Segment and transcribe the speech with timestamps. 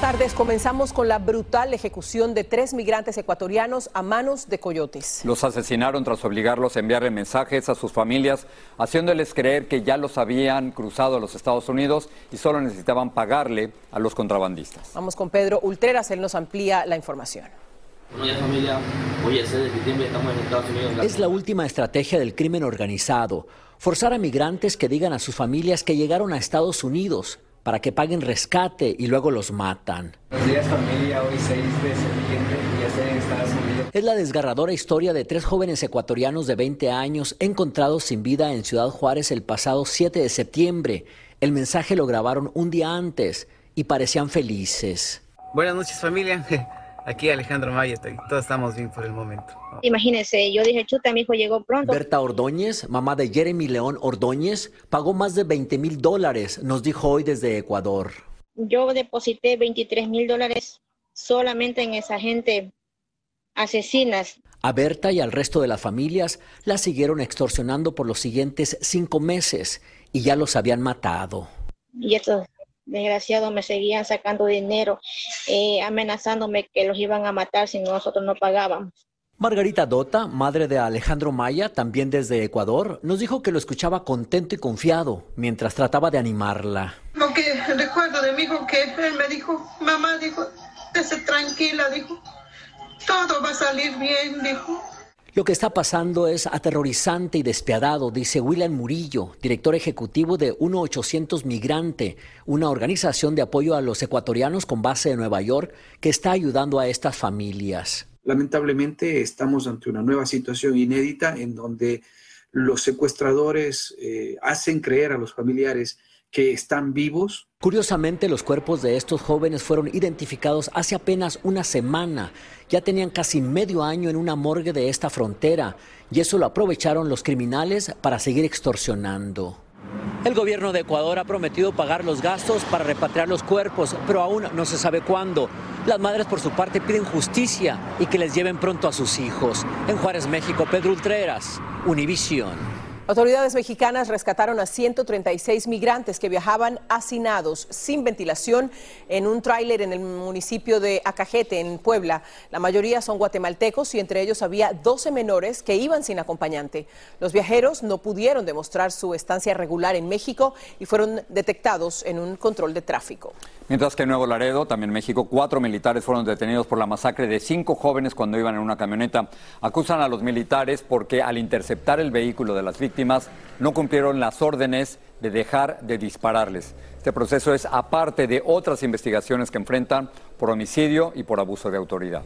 [0.00, 0.32] Buenas tardes.
[0.32, 5.20] Comenzamos con la brutal ejecución de tres migrantes ecuatorianos a manos de coyotes.
[5.26, 8.46] Los asesinaron tras obligarlos a enviarle mensajes a sus familias,
[8.78, 13.74] haciéndoles creer que ya los habían cruzado a los Estados Unidos y solo necesitaban pagarle
[13.92, 14.90] a los contrabandistas.
[14.94, 17.44] Vamos con Pedro Ultreras, él nos amplía la información.
[18.10, 18.78] Bueno, ya familia,
[19.26, 21.04] hoy es 6 de septiembre, estamos en Estados Unidos.
[21.04, 25.84] Es la última estrategia del crimen organizado, forzar a migrantes que digan a sus familias
[25.84, 30.16] que llegaron a Estados Unidos para que paguen rescate y luego los matan.
[30.30, 33.86] Buenos días familia, hoy 6 de septiembre, ya estoy en Estados Unidos.
[33.92, 38.64] Es la desgarradora historia de tres jóvenes ecuatorianos de 20 años encontrados sin vida en
[38.64, 41.04] Ciudad Juárez el pasado 7 de septiembre.
[41.40, 45.22] El mensaje lo grabaron un día antes y parecían felices.
[45.54, 46.46] Buenas noches familia,
[47.04, 47.96] aquí Alejandro Maya,
[48.28, 49.54] todos estamos bien por el momento.
[49.82, 51.92] Imagínense, yo dije, chuta, mi hijo llegó pronto.
[51.92, 57.08] Berta Ordóñez, mamá de Jeremy León Ordóñez, pagó más de 20 mil dólares, nos dijo
[57.08, 58.12] hoy desde Ecuador.
[58.54, 60.80] Yo deposité 23 mil dólares
[61.12, 62.72] solamente en esa gente
[63.54, 64.40] asesinas.
[64.62, 69.20] A Berta y al resto de las familias la siguieron extorsionando por los siguientes cinco
[69.20, 69.80] meses
[70.12, 71.48] y ya los habían matado.
[71.98, 72.46] Y estos
[72.90, 75.00] desgraciados me seguían sacando dinero,
[75.46, 78.92] eh, amenazándome que los iban a matar si nosotros no pagábamos.
[79.38, 84.54] Margarita Dota, madre de Alejandro Maya, también desde Ecuador, nos dijo que lo escuchaba contento
[84.54, 86.94] y confiado mientras trataba de animarla.
[87.14, 90.46] Lo que recuerdo de mi hijo que él me dijo, mamá dijo,
[90.94, 92.22] esté tranquila, dijo,
[93.06, 94.82] todo va a salir bien, dijo.
[95.34, 101.44] Lo que está pasando es aterrorizante y despiadado, dice William Murillo, director ejecutivo de 1-800
[101.44, 106.32] Migrante, una organización de apoyo a los ecuatorianos con base en Nueva York que está
[106.32, 108.08] ayudando a estas familias.
[108.24, 112.02] Lamentablemente estamos ante una nueva situación inédita en donde
[112.50, 115.98] los secuestradores eh, hacen creer a los familiares
[116.30, 117.48] que están vivos.
[117.60, 122.32] Curiosamente, los cuerpos de estos jóvenes fueron identificados hace apenas una semana.
[122.68, 125.76] Ya tenían casi medio año en una morgue de esta frontera
[126.10, 129.58] y eso lo aprovecharon los criminales para seguir extorsionando.
[130.24, 134.44] El gobierno de Ecuador ha prometido pagar los gastos para repatriar los cuerpos, pero aún
[134.54, 135.48] no se sabe cuándo.
[135.86, 139.64] Las madres por su parte piden justicia y que les lleven pronto a sus hijos.
[139.88, 142.89] En Juárez, México, Pedro Ultreras, Univisión.
[143.10, 148.70] Autoridades mexicanas rescataron a 136 migrantes que viajaban hacinados, sin ventilación,
[149.08, 152.22] en un tráiler en el municipio de Acajete, en Puebla.
[152.52, 156.86] La mayoría son guatemaltecos y entre ellos había 12 menores que iban sin acompañante.
[157.18, 162.36] Los viajeros no pudieron demostrar su estancia regular en México y fueron detectados en un
[162.36, 163.32] control de tráfico.
[163.66, 167.40] Mientras que en Nuevo Laredo, también México, cuatro militares fueron detenidos por la masacre de
[167.40, 169.28] cinco jóvenes cuando iban en una camioneta.
[169.60, 172.99] Acusan a los militares porque al interceptar el vehículo de las víctimas
[173.58, 176.74] no cumplieron las órdenes de dejar de dispararles.
[176.96, 181.76] Este proceso es aparte de otras investigaciones que enfrentan por homicidio y por abuso de
[181.76, 182.22] autoridad.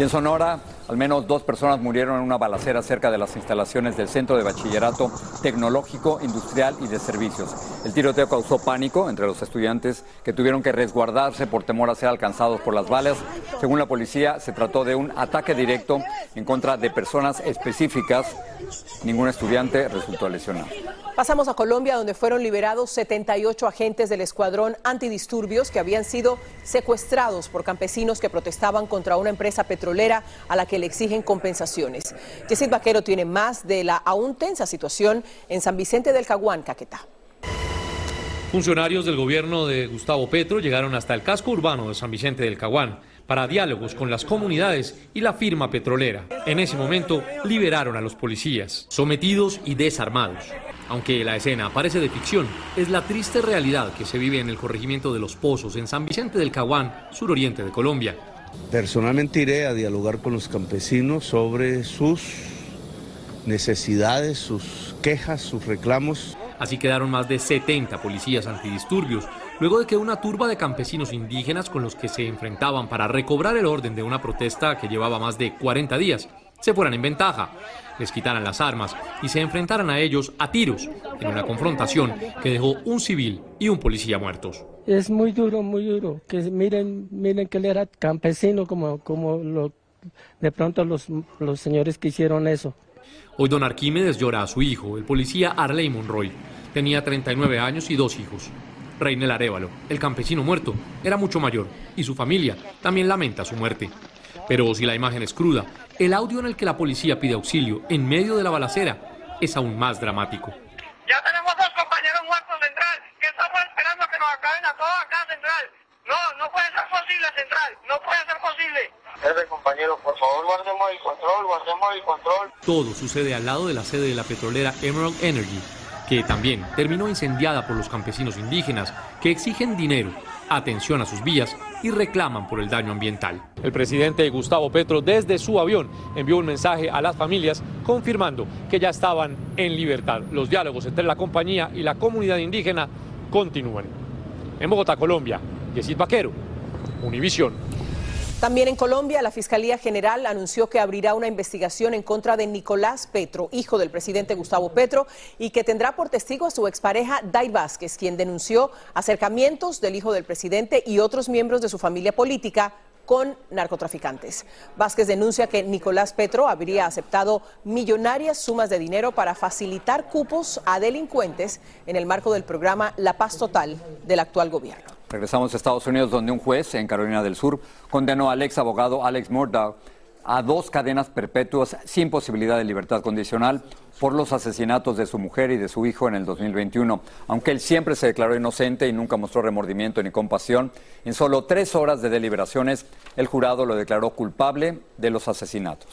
[0.00, 3.98] Y en Sonora, al menos dos personas murieron en una balacera cerca de las instalaciones
[3.98, 5.12] del Centro de Bachillerato
[5.42, 7.54] Tecnológico, Industrial y de Servicios.
[7.84, 12.08] El tiroteo causó pánico entre los estudiantes que tuvieron que resguardarse por temor a ser
[12.08, 13.18] alcanzados por las balas.
[13.60, 15.98] Según la policía, se trató de un ataque directo
[16.34, 18.34] en contra de personas específicas.
[19.04, 20.68] Ningún estudiante resultó lesionado.
[21.16, 27.48] Pasamos a Colombia, donde fueron liberados 78 agentes del escuadrón antidisturbios que habían sido secuestrados
[27.48, 32.14] por campesinos que protestaban contra una empresa petrolera a la que le exigen compensaciones.
[32.48, 37.06] Yesid Vaquero tiene más de la aún tensa situación en San Vicente del Caguán, Caquetá.
[38.52, 42.58] Funcionarios del gobierno de Gustavo Petro llegaron hasta el casco urbano de San Vicente del
[42.58, 46.24] Caguán para diálogos con las comunidades y la firma petrolera.
[46.46, 50.46] En ese momento liberaron a los policías, sometidos y desarmados.
[50.90, 54.56] Aunque la escena parece de ficción, es la triste realidad que se vive en el
[54.56, 58.16] corregimiento de Los Pozos, en San Vicente del Caguán, suroriente de Colombia.
[58.72, 62.22] Personalmente iré a dialogar con los campesinos sobre sus
[63.46, 66.36] necesidades, sus quejas, sus reclamos.
[66.58, 69.28] Así quedaron más de 70 policías antidisturbios,
[69.60, 73.56] luego de que una turba de campesinos indígenas con los que se enfrentaban para recobrar
[73.56, 76.28] el orden de una protesta que llevaba más de 40 días
[76.60, 77.50] se fueran en ventaja,
[77.98, 80.88] les quitaran las armas y se enfrentaran a ellos a tiros
[81.20, 84.64] en una confrontación que dejó un civil y un policía muertos.
[84.86, 86.20] Es muy duro, muy duro.
[86.26, 89.72] Que miren, miren que él era campesino como, como lo,
[90.40, 91.06] de pronto los,
[91.38, 92.74] los señores que hicieron eso.
[93.36, 96.32] Hoy don Arquímedes llora a su hijo, el policía Arley Monroy.
[96.74, 98.50] Tenía 39 años y dos hijos.
[98.98, 101.66] Reinel Arevalo, el campesino muerto, era mucho mayor
[101.96, 103.88] y su familia también lamenta su muerte.
[104.48, 105.64] Pero si la imagen es cruda,
[105.98, 108.98] el audio en el que la policía pide auxilio en medio de la balacera
[109.40, 110.52] es aún más dramático.
[111.08, 115.26] Ya tenemos dos compañeros muertos central, que estamos esperando que nos acaben a todos acá
[115.28, 115.64] central.
[116.06, 118.80] No, no puede ser posible central, no puede ser posible.
[119.22, 122.52] Jefe, compañero, por favor guardemos el control, guardemos el control.
[122.64, 125.60] Todo sucede al lado de la sede de la petrolera Emerald Energy,
[126.08, 130.10] que también terminó incendiada por los campesinos indígenas que exigen dinero
[130.50, 133.40] atención a sus vías y reclaman por el daño ambiental.
[133.62, 138.80] El presidente Gustavo Petro desde su avión envió un mensaje a las familias confirmando que
[138.80, 140.22] ya estaban en libertad.
[140.32, 142.88] Los diálogos entre la compañía y la comunidad indígena
[143.30, 143.84] continúan.
[144.58, 145.40] En Bogotá, Colombia,
[145.74, 146.32] Yesid Vaquero,
[147.02, 147.54] Univisión.
[148.40, 153.06] También en Colombia, la Fiscalía General anunció que abrirá una investigación en contra de Nicolás
[153.06, 155.06] Petro, hijo del presidente Gustavo Petro,
[155.38, 160.14] y que tendrá por testigo a su expareja Dai Vázquez, quien denunció acercamientos del hijo
[160.14, 162.72] del presidente y otros miembros de su familia política
[163.10, 164.46] con narcotraficantes.
[164.76, 170.78] Vázquez denuncia que Nicolás Petro habría aceptado millonarias sumas de dinero para facilitar cupos a
[170.78, 173.76] delincuentes en el marco del programa La Paz Total
[174.06, 174.84] del actual gobierno.
[175.08, 177.58] Regresamos a Estados Unidos, donde un juez en Carolina del Sur
[177.90, 179.74] condenó al ex abogado Alex Murdaugh
[180.32, 183.64] a dos cadenas perpetuas sin posibilidad de libertad condicional
[183.98, 187.00] por los asesinatos de su mujer y de su hijo en el 2021.
[187.26, 190.70] Aunque él siempre se declaró inocente y nunca mostró remordimiento ni compasión,
[191.04, 192.86] en solo tres horas de deliberaciones
[193.16, 195.88] el jurado lo declaró culpable de los asesinatos.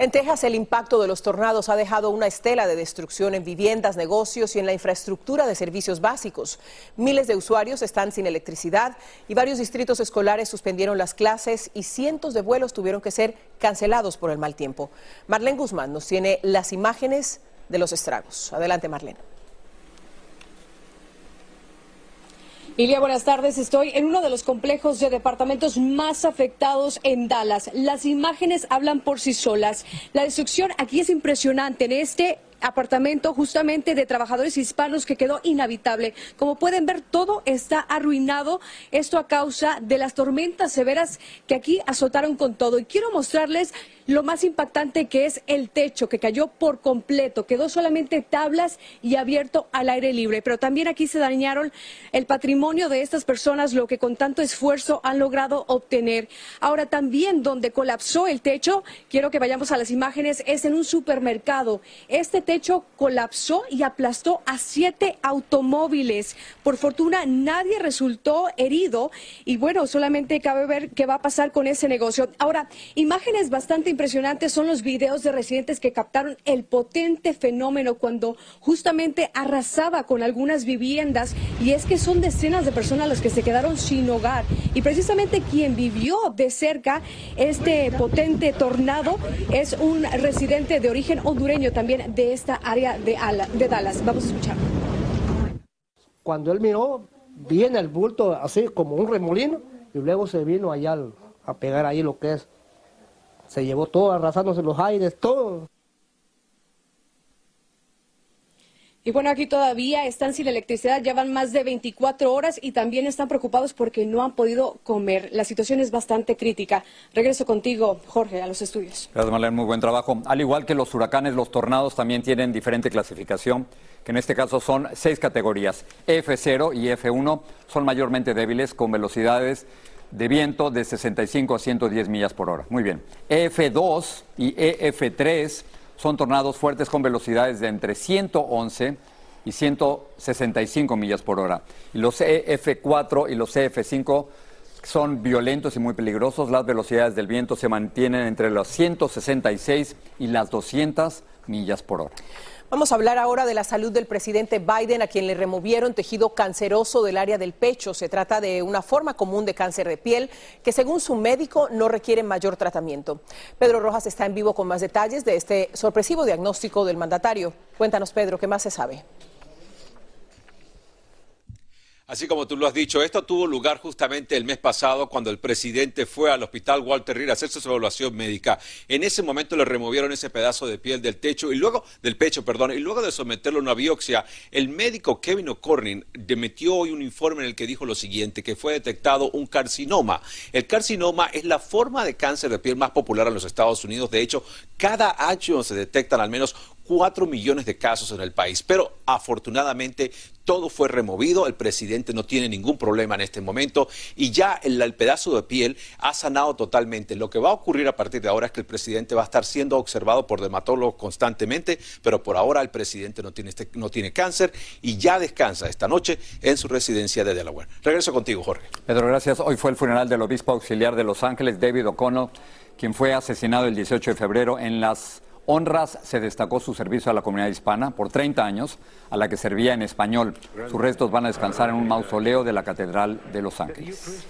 [0.00, 3.98] En Texas, el impacto de los tornados ha dejado una estela de destrucción en viviendas,
[3.98, 6.58] negocios y en la infraestructura de servicios básicos.
[6.96, 8.96] Miles de usuarios están sin electricidad
[9.28, 14.16] y varios distritos escolares suspendieron las clases y cientos de vuelos tuvieron que ser cancelados
[14.16, 14.88] por el mal tiempo.
[15.26, 18.54] Marlene Guzmán nos tiene las imágenes de los estragos.
[18.54, 19.29] Adelante, Marlene.
[22.80, 23.58] Ilia, buenas tardes.
[23.58, 27.70] Estoy en uno de los complejos de departamentos más afectados en Dallas.
[27.74, 29.84] Las imágenes hablan por sí solas.
[30.14, 31.84] La destrucción aquí es impresionante.
[31.84, 36.14] En este apartamento justamente de trabajadores hispanos que quedó inhabitable.
[36.36, 38.60] Como pueden ver, todo está arruinado.
[38.90, 42.78] Esto a causa de las tormentas severas que aquí azotaron con todo.
[42.78, 43.72] Y quiero mostrarles
[44.06, 49.16] lo más impactante que es el techo, que cayó por completo, quedó solamente tablas y
[49.16, 50.42] abierto al aire libre.
[50.42, 51.72] Pero también aquí se dañaron
[52.12, 56.28] el patrimonio de estas personas, lo que con tanto esfuerzo han logrado obtener.
[56.58, 60.84] Ahora también donde colapsó el techo, quiero que vayamos a las imágenes, es en un
[60.84, 61.80] supermercado.
[62.08, 66.34] Este techo colapsó y aplastó a siete automóviles.
[66.64, 69.12] Por fortuna nadie resultó herido
[69.44, 72.28] y bueno, solamente cabe ver qué va a pasar con ese negocio.
[72.40, 78.36] Ahora, imágenes bastante impresionantes son los videos de residentes que captaron el potente fenómeno cuando
[78.58, 83.44] justamente arrasaba con algunas viviendas y es que son decenas de personas las que se
[83.44, 87.00] quedaron sin hogar y precisamente quien vivió de cerca
[87.36, 89.20] este potente tornado
[89.52, 94.02] es un residente de origen hondureño también de esta área de, Dallas.
[94.04, 94.56] Vamos a escuchar.
[96.22, 97.02] Cuando él miró,
[97.36, 99.60] viene el bulto así como un remolino
[99.92, 100.96] y luego se vino allá
[101.44, 102.48] a pegar ahí lo que es
[103.46, 105.68] se llevó todo, arrasándose los aires, todo.
[109.02, 113.28] Y bueno, aquí todavía están sin electricidad, llevan más de 24 horas y también están
[113.28, 115.30] preocupados porque no han podido comer.
[115.32, 116.84] La situación es bastante crítica.
[117.14, 119.08] Regreso contigo, Jorge, a los estudios.
[119.14, 120.20] Gracias, Marlene, muy buen trabajo.
[120.26, 123.66] Al igual que los huracanes, los tornados también tienen diferente clasificación,
[124.04, 125.86] que en este caso son seis categorías.
[126.06, 129.66] F0 y F1 son mayormente débiles, con velocidades
[130.10, 132.66] de viento de 65 a 110 millas por hora.
[132.68, 133.02] Muy bien.
[133.30, 135.64] F2 y EF3
[136.00, 138.96] son tornados fuertes con velocidades de entre 111
[139.44, 141.62] y 165 millas por hora.
[141.92, 144.26] Y los EF4 y los EF5
[144.82, 146.50] son violentos y muy peligrosos.
[146.50, 152.14] Las velocidades del viento se mantienen entre las 166 y las 200 millas por hora.
[152.70, 156.36] Vamos a hablar ahora de la salud del presidente Biden, a quien le removieron tejido
[156.36, 157.94] canceroso del área del pecho.
[157.94, 160.30] Se trata de una forma común de cáncer de piel
[160.62, 163.22] que, según su médico, no requiere mayor tratamiento.
[163.58, 167.52] Pedro Rojas está en vivo con más detalles de este sorpresivo diagnóstico del mandatario.
[167.76, 169.02] Cuéntanos, Pedro, ¿qué más se sabe?
[172.10, 175.38] Así como tú lo has dicho, esto tuvo lugar justamente el mes pasado cuando el
[175.38, 178.58] presidente fue al hospital Walter Reed a hacerse su evaluación médica.
[178.88, 182.44] En ese momento le removieron ese pedazo de piel del techo y luego del pecho,
[182.44, 187.00] perdón, y luego de someterlo a una biopsia, el médico Kevin O'Corning demitió hoy un
[187.00, 190.20] informe en el que dijo lo siguiente, que fue detectado un carcinoma.
[190.52, 194.10] El carcinoma es la forma de cáncer de piel más popular en los Estados Unidos.
[194.10, 194.44] De hecho,
[194.76, 196.56] cada año se detectan al menos
[196.90, 200.10] 4 millones de casos en el país, pero afortunadamente
[200.42, 204.92] todo fue removido, el presidente no tiene ningún problema en este momento y ya el,
[204.96, 207.14] pedazo de piel ha sanado totalmente.
[207.14, 209.24] Lo que va a ocurrir a partir de ahora es que el presidente va a
[209.26, 213.88] estar siendo observado por dermatólogos constantemente, pero por ahora el presidente no tiene, este, no
[213.88, 217.68] tiene cáncer y ya descansa esta noche en su residencia de Delaware.
[217.84, 218.66] Regreso contigo, Jorge.
[218.84, 219.38] Pedro, gracias.
[219.38, 222.30] Hoy fue el funeral del obispo auxiliar de Los Ángeles, David O'Connell,
[222.76, 227.14] quien fue asesinado el 18 de febrero en las honras se destacó su servicio a
[227.14, 228.78] la comunidad hispana por 30 años,
[229.10, 230.34] a la que servía en español.
[230.70, 234.29] Sus restos van a descansar en un mausoleo de la Catedral de Los Ángeles.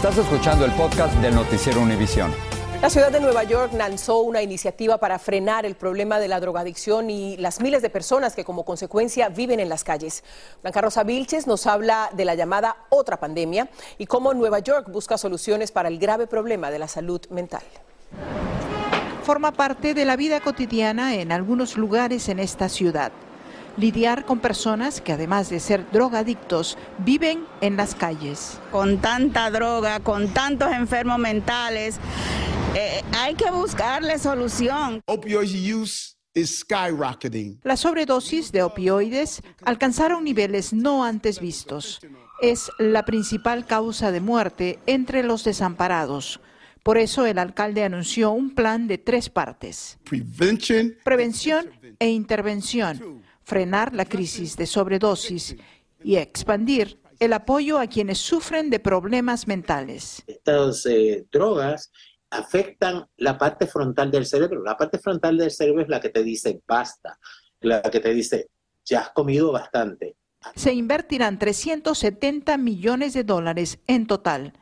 [0.00, 2.32] Estás escuchando el podcast del Noticiero Univisión.
[2.80, 7.10] La ciudad de Nueva York lanzó una iniciativa para frenar el problema de la drogadicción
[7.10, 10.24] y las miles de personas que como consecuencia viven en las calles.
[10.62, 15.18] Blanca Rosa Vilches nos habla de la llamada otra pandemia y cómo Nueva York busca
[15.18, 17.62] soluciones para el grave problema de la salud mental.
[19.22, 23.12] Forma parte de la vida cotidiana en algunos lugares en esta ciudad
[23.80, 28.60] lidiar con personas que además de ser drogadictos viven en las calles.
[28.70, 31.98] Con tanta droga, con tantos enfermos mentales,
[32.74, 35.00] eh, hay que buscarle solución.
[37.62, 42.00] La sobredosis de opioides alcanzaron niveles no antes vistos.
[42.40, 46.40] Es la principal causa de muerte entre los desamparados.
[46.82, 49.98] Por eso el alcalde anunció un plan de tres partes.
[51.04, 55.56] Prevención e intervención frenar la crisis de sobredosis
[56.02, 60.22] y expandir el apoyo a quienes sufren de problemas mentales.
[60.26, 61.92] Estas eh, drogas
[62.30, 64.62] afectan la parte frontal del cerebro.
[64.62, 67.18] La parte frontal del cerebro es la que te dice basta,
[67.60, 68.48] la que te dice
[68.84, 70.16] ya has comido bastante.
[70.54, 74.54] Se invertirán 370 millones de dólares en total.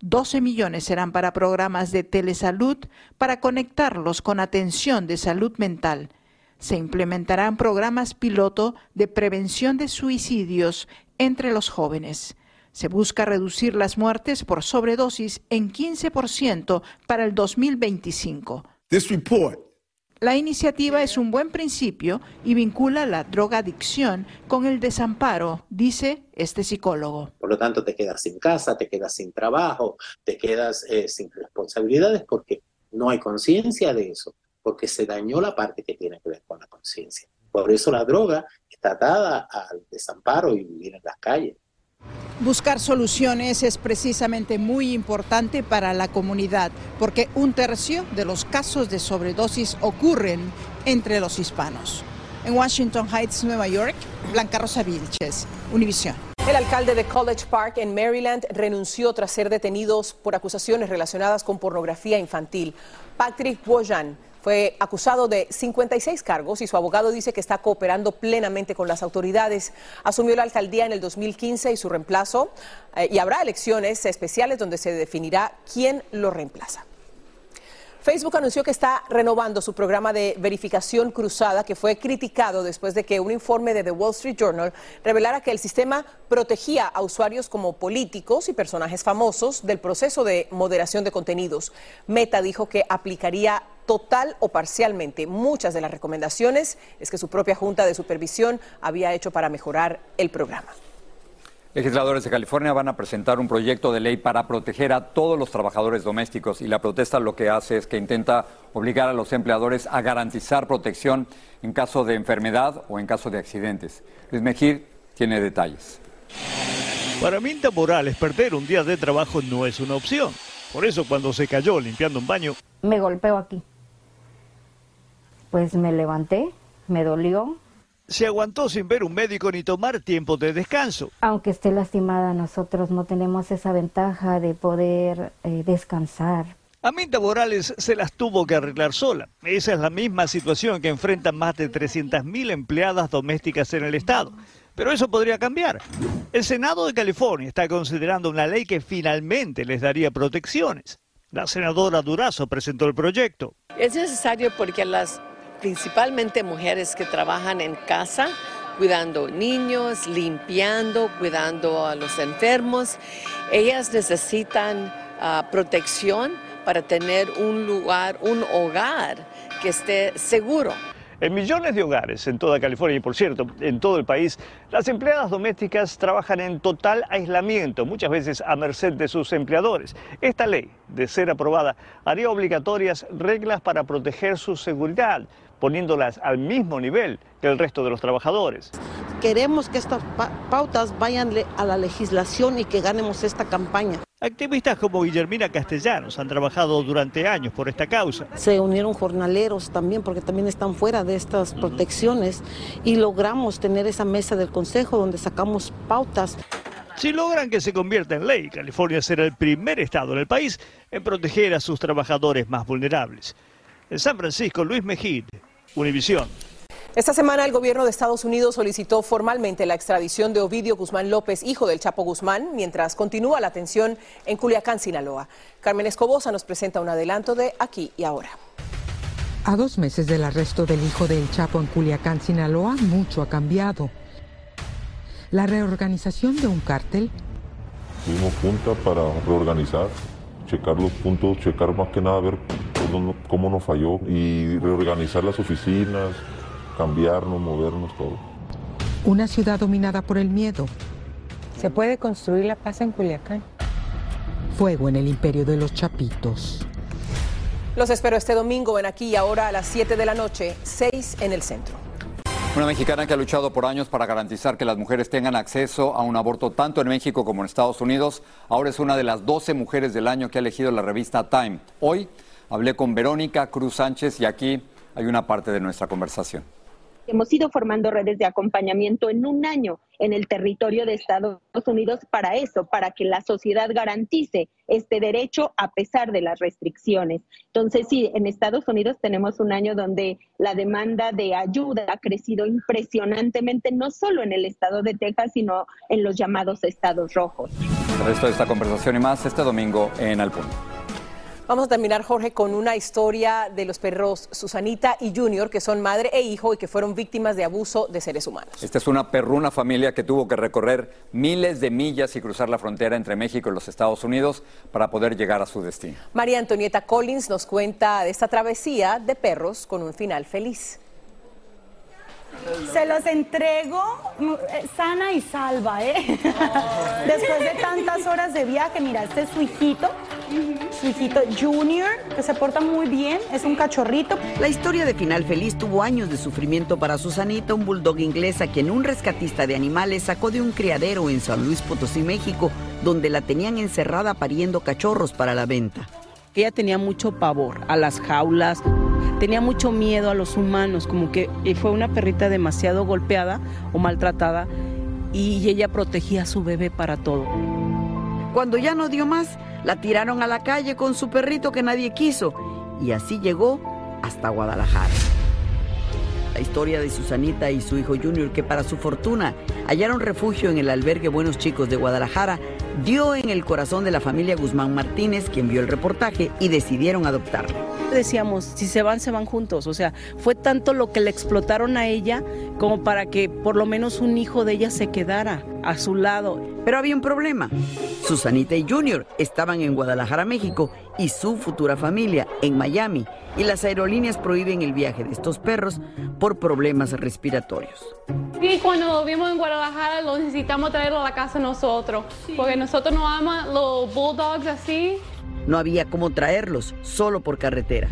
[0.00, 2.78] 12 millones serán para programas de telesalud
[3.18, 6.08] para conectarlos con atención de salud mental
[6.62, 10.86] se implementarán programas piloto de prevención de suicidios
[11.18, 12.36] entre los jóvenes.
[12.70, 18.62] Se busca reducir las muertes por sobredosis en 15% para el 2025.
[20.20, 26.62] La iniciativa es un buen principio y vincula la drogadicción con el desamparo, dice este
[26.62, 27.32] psicólogo.
[27.40, 31.28] Por lo tanto, te quedas sin casa, te quedas sin trabajo, te quedas eh, sin
[31.32, 36.30] responsabilidades porque no hay conciencia de eso, porque se dañó la parte que tiene que
[36.30, 37.28] ver con la conciencia.
[37.50, 41.56] Por eso la droga está atada al desamparo y vivir en las calles.
[42.40, 48.90] Buscar soluciones es precisamente muy importante para la comunidad, porque un tercio de los casos
[48.90, 50.52] de sobredosis ocurren
[50.84, 52.02] entre los hispanos.
[52.44, 53.94] En Washington Heights, Nueva York,
[54.32, 56.16] Blanca Rosa Vilches, Univisión.
[56.48, 61.60] El alcalde de College Park en Maryland renunció tras ser detenidos por acusaciones relacionadas con
[61.60, 62.74] pornografía infantil.
[63.16, 68.74] Patrick Bojan fue acusado de 56 cargos y su abogado dice que está cooperando plenamente
[68.74, 69.72] con las autoridades.
[70.02, 72.50] Asumió la alcaldía en el 2015 y su reemplazo,
[72.96, 76.84] eh, y habrá elecciones especiales donde se definirá quién lo reemplaza.
[78.02, 83.04] Facebook anunció que está renovando su programa de verificación cruzada que fue criticado después de
[83.04, 84.72] que un informe de The Wall Street Journal
[85.04, 90.48] revelara que el sistema protegía a usuarios como políticos y personajes famosos del proceso de
[90.50, 91.72] moderación de contenidos.
[92.08, 97.54] Meta dijo que aplicaría total o parcialmente muchas de las recomendaciones es que su propia
[97.54, 100.72] junta de supervisión había hecho para mejorar el programa.
[101.74, 105.50] Legisladores de California van a presentar un proyecto de ley para proteger a todos los
[105.50, 109.88] trabajadores domésticos y la protesta lo que hace es que intenta obligar a los empleadores
[109.90, 111.26] a garantizar protección
[111.62, 114.02] en caso de enfermedad o en caso de accidentes.
[114.30, 115.98] Luis Mejir tiene detalles.
[117.22, 120.30] Para Minta Morales, perder un día de trabajo no es una opción.
[120.74, 122.54] Por eso cuando se cayó limpiando un baño...
[122.82, 123.62] Me golpeó aquí.
[125.52, 126.48] Pues me levanté,
[126.88, 127.58] me dolió,
[128.08, 131.10] se aguantó sin ver un médico ni tomar tiempo de descanso.
[131.20, 136.56] Aunque esté lastimada, nosotros no tenemos esa ventaja de poder eh, descansar.
[136.82, 139.28] Aminta Morales se las tuvo que arreglar sola.
[139.42, 144.32] Esa es la misma situación que enfrentan más de 300.000 empleadas domésticas en el estado.
[144.74, 145.80] Pero eso podría cambiar.
[146.32, 150.98] El Senado de California está considerando una ley que finalmente les daría protecciones.
[151.30, 153.54] La senadora Durazo presentó el proyecto.
[153.78, 155.20] Es necesario porque las
[155.62, 158.28] principalmente mujeres que trabajan en casa,
[158.76, 162.98] cuidando niños, limpiando, cuidando a los enfermos.
[163.52, 166.32] Ellas necesitan ah, protección
[166.64, 169.16] para tener un lugar, un hogar
[169.62, 170.72] que esté seguro.
[171.20, 174.40] En millones de hogares en toda California y por cierto, en todo el país,
[174.72, 179.94] las empleadas domésticas trabajan en total aislamiento, muchas veces a merced de sus empleadores.
[180.20, 185.22] Esta ley, de ser aprobada, haría obligatorias reglas para proteger su seguridad,
[185.62, 188.72] poniéndolas al mismo nivel que el resto de los trabajadores.
[189.20, 190.02] Queremos que estas
[190.50, 194.00] pautas vayan a la legislación y que ganemos esta campaña.
[194.20, 198.26] Activistas como Guillermina Castellanos han trabajado durante años por esta causa.
[198.34, 202.42] Se unieron jornaleros también porque también están fuera de estas protecciones
[202.82, 206.38] y logramos tener esa mesa del Consejo donde sacamos pautas.
[206.96, 210.58] Si logran que se convierta en ley, California será el primer estado en el país
[210.90, 213.36] en proteger a sus trabajadores más vulnerables.
[213.90, 215.24] En San Francisco, Luis Mejid,
[215.74, 216.28] Univisión.
[216.94, 221.42] Esta semana el gobierno de Estados Unidos solicitó formalmente la extradición de Ovidio Guzmán López,
[221.42, 225.26] hijo del Chapo Guzmán, mientras continúa la atención en Culiacán, Sinaloa.
[225.62, 228.28] Carmen Escobosa nos presenta un adelanto de aquí y ahora.
[229.44, 233.88] A dos meses del arresto del hijo del Chapo en Culiacán, Sinaloa, mucho ha cambiado.
[235.30, 237.10] La reorganización de un cártel.
[238.04, 239.88] Tuvimos junta para reorganizar,
[240.46, 242.38] checar los puntos, checar más que nada, ver
[243.28, 246.10] cómo nos falló y reorganizar las oficinas,
[246.76, 248.18] cambiarnos, movernos, todo.
[249.04, 250.66] Una ciudad dominada por el miedo.
[251.58, 253.42] ¿Se puede construir la paz en Culiacán?
[254.56, 256.66] Fuego en el imperio de los chapitos.
[257.74, 261.16] Los espero este domingo en aquí y ahora a las 7 de la noche, 6
[261.20, 261.74] en el centro.
[262.54, 266.02] Una mexicana que ha luchado por años para garantizar que las mujeres tengan acceso a
[266.02, 269.54] un aborto tanto en México como en Estados Unidos, ahora es una de las 12
[269.54, 271.60] mujeres del año que ha elegido la revista Time.
[271.80, 272.10] Hoy
[272.52, 274.62] hablé con Verónica Cruz Sánchez y aquí
[274.94, 276.44] hay una parte de nuestra conversación.
[277.06, 282.00] Hemos ido formando redes de acompañamiento en un año en el territorio de Estados Unidos
[282.10, 287.22] para eso, para que la sociedad garantice este derecho a pesar de las restricciones.
[287.46, 292.46] Entonces, sí, en Estados Unidos tenemos un año donde la demanda de ayuda ha crecido
[292.46, 297.50] impresionantemente, no solo en el estado de Texas, sino en los llamados estados rojos.
[297.98, 300.30] El resto de esta conversación y más este domingo en Al
[301.48, 305.80] Vamos a terminar, Jorge, con una historia de los perros Susanita y Junior, que son
[305.80, 308.62] madre e hijo y que fueron víctimas de abuso de seres humanos.
[308.62, 312.58] Esta es una perruna familia que tuvo que recorrer miles de millas y cruzar la
[312.58, 315.98] frontera entre México y los Estados Unidos para poder llegar a su destino.
[316.12, 320.78] María Antonieta Collins nos cuenta de esta travesía de perros con un final feliz.
[322.72, 323.82] Se los entrego
[324.18, 326.18] mm, eh, sana y salva, ¿eh?
[327.06, 329.90] Después de tantas horas de viaje, mira, este es su hijito,
[330.80, 334.18] su hijito Junior, que se porta muy bien, es un cachorrito.
[334.40, 338.70] La historia de Final Feliz tuvo años de sufrimiento para Susanita, un bulldog inglesa quien
[338.70, 342.50] un rescatista de animales sacó de un criadero en San Luis Potosí, México,
[342.82, 345.88] donde la tenían encerrada pariendo cachorros para la venta.
[346.34, 348.62] Ella tenía mucho pavor a las jaulas,
[349.20, 351.28] tenía mucho miedo a los humanos, como que
[351.60, 353.40] fue una perrita demasiado golpeada
[353.72, 354.48] o maltratada
[355.12, 357.26] y ella protegía a su bebé para todo.
[358.32, 361.94] Cuando ya no dio más, la tiraron a la calle con su perrito que nadie
[361.94, 362.34] quiso
[362.80, 363.60] y así llegó
[364.02, 364.92] hasta Guadalajara.
[366.34, 369.34] La historia de Susanita y su hijo Junior, que para su fortuna
[369.68, 372.38] hallaron refugio en el albergue Buenos Chicos de Guadalajara,
[372.84, 377.06] dio en el corazón de la familia Guzmán Martínez, quien vio el reportaje y decidieron
[377.06, 377.56] adoptarlo.
[377.92, 379.66] Decíamos, si se van, se van juntos.
[379.66, 382.22] O sea, fue tanto lo que le explotaron a ella
[382.58, 386.40] como para que por lo menos un hijo de ella se quedara a su lado.
[386.64, 387.50] Pero había un problema.
[388.06, 393.64] Susanita y Junior estaban en Guadalajara, México, y su futura familia en Miami, y las
[393.64, 395.80] aerolíneas prohíben el viaje de estos perros
[396.18, 397.84] por problemas respiratorios.
[398.40, 402.04] Y cuando lo vimos en Guadalajara, lo necesitamos traerlo a la casa nosotros,
[402.36, 404.98] porque nosotros no amamos los bulldogs así.
[405.46, 407.88] No había cómo traerlos, solo por carretera.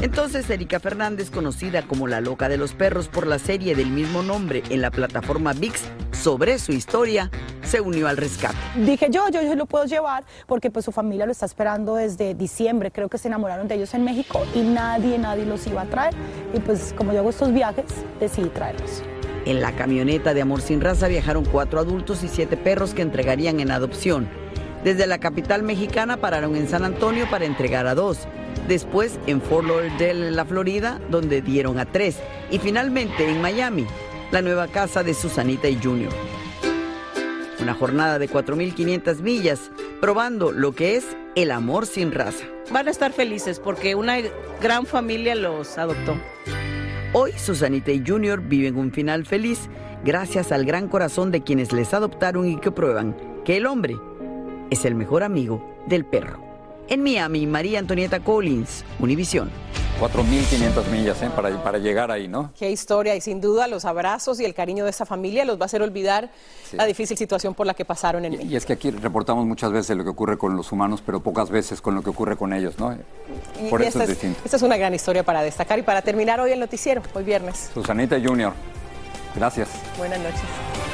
[0.00, 4.22] Entonces Erika Fernández, conocida como la loca de los perros por la serie del mismo
[4.22, 5.80] nombre en la plataforma VIX
[6.12, 7.30] sobre su historia,
[7.62, 8.56] se unió al rescate.
[8.76, 12.34] Dije yo, yo, yo lo puedo llevar porque pues su familia lo está esperando desde
[12.34, 15.86] diciembre, creo que se enamoraron de ellos en México y nadie, nadie los iba a
[15.86, 16.14] traer.
[16.52, 17.86] Y pues como yo hago estos viajes,
[18.20, 19.02] decidí traerlos.
[19.46, 23.60] En la camioneta de Amor Sin Raza viajaron cuatro adultos y siete perros que entregarían
[23.60, 24.28] en adopción.
[24.84, 28.26] Desde la capital mexicana pararon en San Antonio para entregar a dos.
[28.68, 32.18] Después en Fort Lauderdale, en la Florida, donde dieron a tres.
[32.50, 33.86] Y finalmente en Miami,
[34.30, 36.12] la nueva casa de Susanita y Junior.
[37.60, 42.44] Una jornada de 4.500 millas, probando lo que es el amor sin raza.
[42.70, 44.16] Van a estar felices porque una
[44.60, 46.16] gran familia los adoptó.
[47.12, 49.68] Hoy Susanita y Junior viven un final feliz
[50.04, 53.96] gracias al gran corazón de quienes les adoptaron y que prueban que el hombre
[54.70, 56.43] es el mejor amigo del perro.
[56.88, 59.50] En Miami, María Antonieta Collins, Univisión.
[60.00, 61.30] 4.500 millas ¿eh?
[61.34, 62.50] para, para llegar ahí, ¿no?
[62.58, 65.62] Qué historia y sin duda los abrazos y el cariño de esa familia los va
[65.62, 66.30] a hacer olvidar
[66.72, 68.52] la difícil situación por la que pasaron en y, México.
[68.52, 71.48] Y es que aquí reportamos muchas veces lo que ocurre con los humanos, pero pocas
[71.48, 72.92] veces con lo que ocurre con ellos, ¿no?
[72.92, 74.40] Y- Por y eso esta es distinto.
[74.44, 77.70] Esta es una gran historia para destacar y para terminar hoy el noticiero, hoy viernes.
[77.72, 78.52] Susanita Junior,
[79.36, 79.68] gracias.
[79.96, 80.93] Buenas noches.